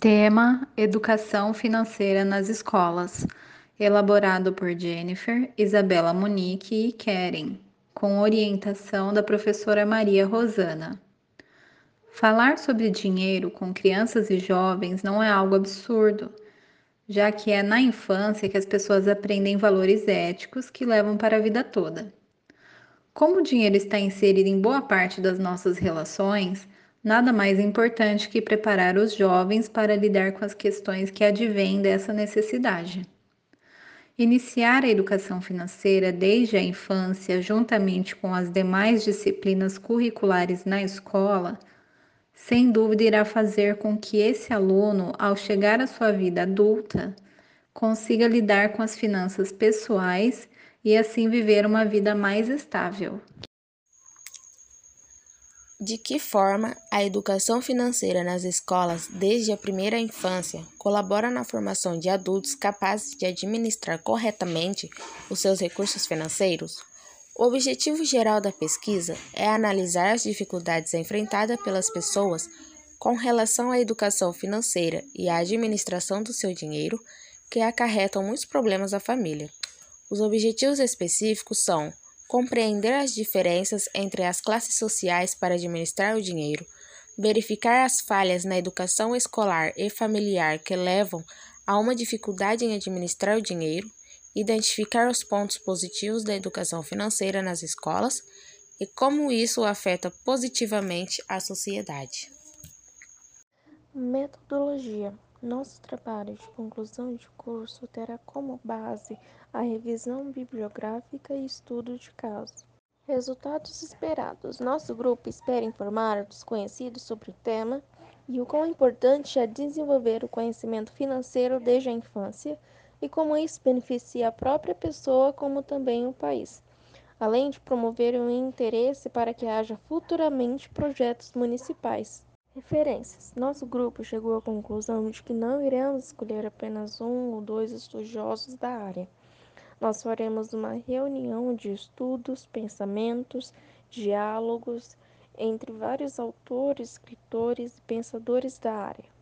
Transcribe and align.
Tema: 0.00 0.66
Educação 0.78 1.52
financeira 1.52 2.24
nas 2.24 2.48
escolas. 2.48 3.26
Elaborado 3.78 4.50
por 4.50 4.70
Jennifer, 4.70 5.52
Isabela 5.58 6.14
Monique 6.14 6.88
e 6.88 6.90
Keren, 6.90 7.60
com 7.92 8.18
orientação 8.18 9.12
da 9.12 9.22
professora 9.22 9.84
Maria 9.84 10.24
Rosana. 10.24 10.98
Falar 12.12 12.56
sobre 12.56 12.88
dinheiro 12.88 13.50
com 13.50 13.74
crianças 13.74 14.30
e 14.30 14.38
jovens 14.38 15.02
não 15.02 15.22
é 15.22 15.28
algo 15.28 15.54
absurdo, 15.54 16.32
já 17.06 17.30
que 17.30 17.52
é 17.52 17.62
na 17.62 17.78
infância 17.78 18.48
que 18.48 18.56
as 18.56 18.64
pessoas 18.64 19.06
aprendem 19.06 19.58
valores 19.58 20.08
éticos 20.08 20.70
que 20.70 20.86
levam 20.86 21.18
para 21.18 21.36
a 21.36 21.40
vida 21.40 21.62
toda. 21.62 22.10
Como 23.12 23.40
o 23.40 23.42
dinheiro 23.42 23.76
está 23.76 23.98
inserido 23.98 24.48
em 24.48 24.62
boa 24.62 24.80
parte 24.80 25.20
das 25.20 25.38
nossas 25.38 25.76
relações, 25.76 26.66
nada 27.02 27.32
mais 27.32 27.58
importante 27.58 28.28
que 28.28 28.42
preparar 28.42 28.96
os 28.96 29.14
jovens 29.14 29.68
para 29.68 29.96
lidar 29.96 30.32
com 30.32 30.44
as 30.44 30.54
questões 30.54 31.10
que 31.10 31.24
advêm 31.24 31.80
dessa 31.80 32.12
necessidade. 32.12 33.06
Iniciar 34.18 34.84
a 34.84 34.88
educação 34.88 35.40
financeira 35.40 36.12
desde 36.12 36.56
a 36.56 36.62
infância, 36.62 37.40
juntamente 37.40 38.14
com 38.14 38.34
as 38.34 38.52
demais 38.52 39.02
disciplinas 39.02 39.78
curriculares 39.78 40.66
na 40.66 40.82
escola, 40.82 41.58
sem 42.34 42.70
dúvida 42.70 43.04
irá 43.04 43.24
fazer 43.24 43.76
com 43.76 43.96
que 43.96 44.18
esse 44.18 44.52
aluno, 44.52 45.12
ao 45.18 45.34
chegar 45.36 45.80
à 45.80 45.86
sua 45.86 46.12
vida 46.12 46.42
adulta, 46.42 47.16
consiga 47.72 48.28
lidar 48.28 48.72
com 48.72 48.82
as 48.82 48.94
finanças 48.94 49.50
pessoais 49.50 50.48
e 50.84 50.96
assim 50.96 51.30
viver 51.30 51.64
uma 51.64 51.84
vida 51.84 52.14
mais 52.14 52.48
estável. 52.48 53.20
De 55.82 55.96
que 55.96 56.18
forma 56.18 56.76
a 56.90 57.02
educação 57.02 57.62
financeira 57.62 58.22
nas 58.22 58.44
escolas 58.44 59.08
desde 59.08 59.50
a 59.50 59.56
primeira 59.56 59.98
infância 59.98 60.62
colabora 60.76 61.30
na 61.30 61.42
formação 61.42 61.98
de 61.98 62.10
adultos 62.10 62.54
capazes 62.54 63.16
de 63.16 63.24
administrar 63.24 63.98
corretamente 64.02 64.90
os 65.30 65.40
seus 65.40 65.58
recursos 65.58 66.06
financeiros? 66.06 66.76
O 67.34 67.44
objetivo 67.44 68.04
geral 68.04 68.42
da 68.42 68.52
pesquisa 68.52 69.16
é 69.32 69.48
analisar 69.48 70.12
as 70.12 70.22
dificuldades 70.22 70.92
enfrentadas 70.92 71.58
pelas 71.62 71.88
pessoas 71.88 72.46
com 72.98 73.14
relação 73.14 73.70
à 73.70 73.80
educação 73.80 74.34
financeira 74.34 75.02
e 75.14 75.30
à 75.30 75.38
administração 75.38 76.22
do 76.22 76.34
seu 76.34 76.52
dinheiro, 76.52 77.02
que 77.50 77.60
acarretam 77.60 78.22
muitos 78.22 78.44
problemas 78.44 78.92
à 78.92 79.00
família. 79.00 79.50
Os 80.10 80.20
objetivos 80.20 80.78
específicos 80.78 81.64
são 81.64 81.90
compreender 82.30 82.92
as 82.92 83.12
diferenças 83.12 83.86
entre 83.92 84.22
as 84.22 84.40
classes 84.40 84.76
sociais 84.76 85.34
para 85.34 85.56
administrar 85.56 86.16
o 86.16 86.22
dinheiro, 86.22 86.64
verificar 87.18 87.84
as 87.84 88.02
falhas 88.02 88.44
na 88.44 88.56
educação 88.56 89.16
escolar 89.16 89.72
e 89.76 89.90
familiar 89.90 90.60
que 90.60 90.76
levam 90.76 91.24
a 91.66 91.76
uma 91.76 91.92
dificuldade 91.92 92.64
em 92.64 92.72
administrar 92.72 93.36
o 93.36 93.42
dinheiro, 93.42 93.90
identificar 94.32 95.10
os 95.10 95.24
pontos 95.24 95.58
positivos 95.58 96.22
da 96.22 96.36
educação 96.36 96.84
financeira 96.84 97.42
nas 97.42 97.64
escolas 97.64 98.22
e 98.80 98.86
como 98.86 99.32
isso 99.32 99.64
afeta 99.64 100.08
positivamente 100.24 101.20
a 101.28 101.40
sociedade. 101.40 102.30
Metodologia. 103.92 105.12
Nosso 105.42 105.80
trabalho 105.80 106.34
de 106.34 106.46
conclusão 106.48 107.14
de 107.14 107.26
curso 107.30 107.86
terá 107.86 108.18
como 108.26 108.60
base 108.62 109.18
a 109.50 109.62
revisão 109.62 110.30
bibliográfica 110.30 111.32
e 111.34 111.46
estudo 111.46 111.96
de 111.96 112.10
caso. 112.10 112.62
Resultados 113.08 113.82
esperados. 113.82 114.60
Nosso 114.60 114.94
grupo 114.94 115.30
espera 115.30 115.64
informar 115.64 116.26
os 116.28 116.44
conhecidos 116.44 117.00
sobre 117.00 117.30
o 117.30 117.34
tema 117.42 117.82
e 118.28 118.38
o 118.38 118.44
quão 118.44 118.66
importante 118.66 119.38
é 119.38 119.46
desenvolver 119.46 120.22
o 120.22 120.28
conhecimento 120.28 120.92
financeiro 120.92 121.58
desde 121.58 121.88
a 121.88 121.92
infância 121.92 122.58
e 123.00 123.08
como 123.08 123.34
isso 123.34 123.62
beneficia 123.64 124.28
a 124.28 124.32
própria 124.32 124.74
pessoa 124.74 125.32
como 125.32 125.62
também 125.62 126.06
o 126.06 126.12
país, 126.12 126.62
além 127.18 127.48
de 127.48 127.58
promover 127.60 128.14
um 128.14 128.28
interesse 128.28 129.08
para 129.08 129.32
que 129.32 129.46
haja 129.46 129.78
futuramente 129.88 130.68
projetos 130.68 131.32
municipais. 131.32 132.22
Referências: 132.52 133.32
Nosso 133.36 133.64
grupo 133.64 134.02
chegou 134.02 134.36
à 134.36 134.42
conclusão 134.42 135.08
de 135.08 135.22
que 135.22 135.32
não 135.32 135.64
iremos 135.64 136.06
escolher 136.06 136.44
apenas 136.44 137.00
um 137.00 137.34
ou 137.34 137.40
dois 137.40 137.70
estudiosos 137.70 138.54
da 138.54 138.70
área. 138.70 139.08
Nós 139.80 140.02
faremos 140.02 140.52
uma 140.52 140.72
reunião 140.72 141.54
de 141.54 141.72
estudos, 141.72 142.46
pensamentos, 142.46 143.54
diálogos 143.88 144.96
entre 145.38 145.70
vários 145.70 146.18
autores, 146.18 146.90
escritores 146.90 147.78
e 147.78 147.82
pensadores 147.82 148.58
da 148.58 148.74
área. 148.74 149.19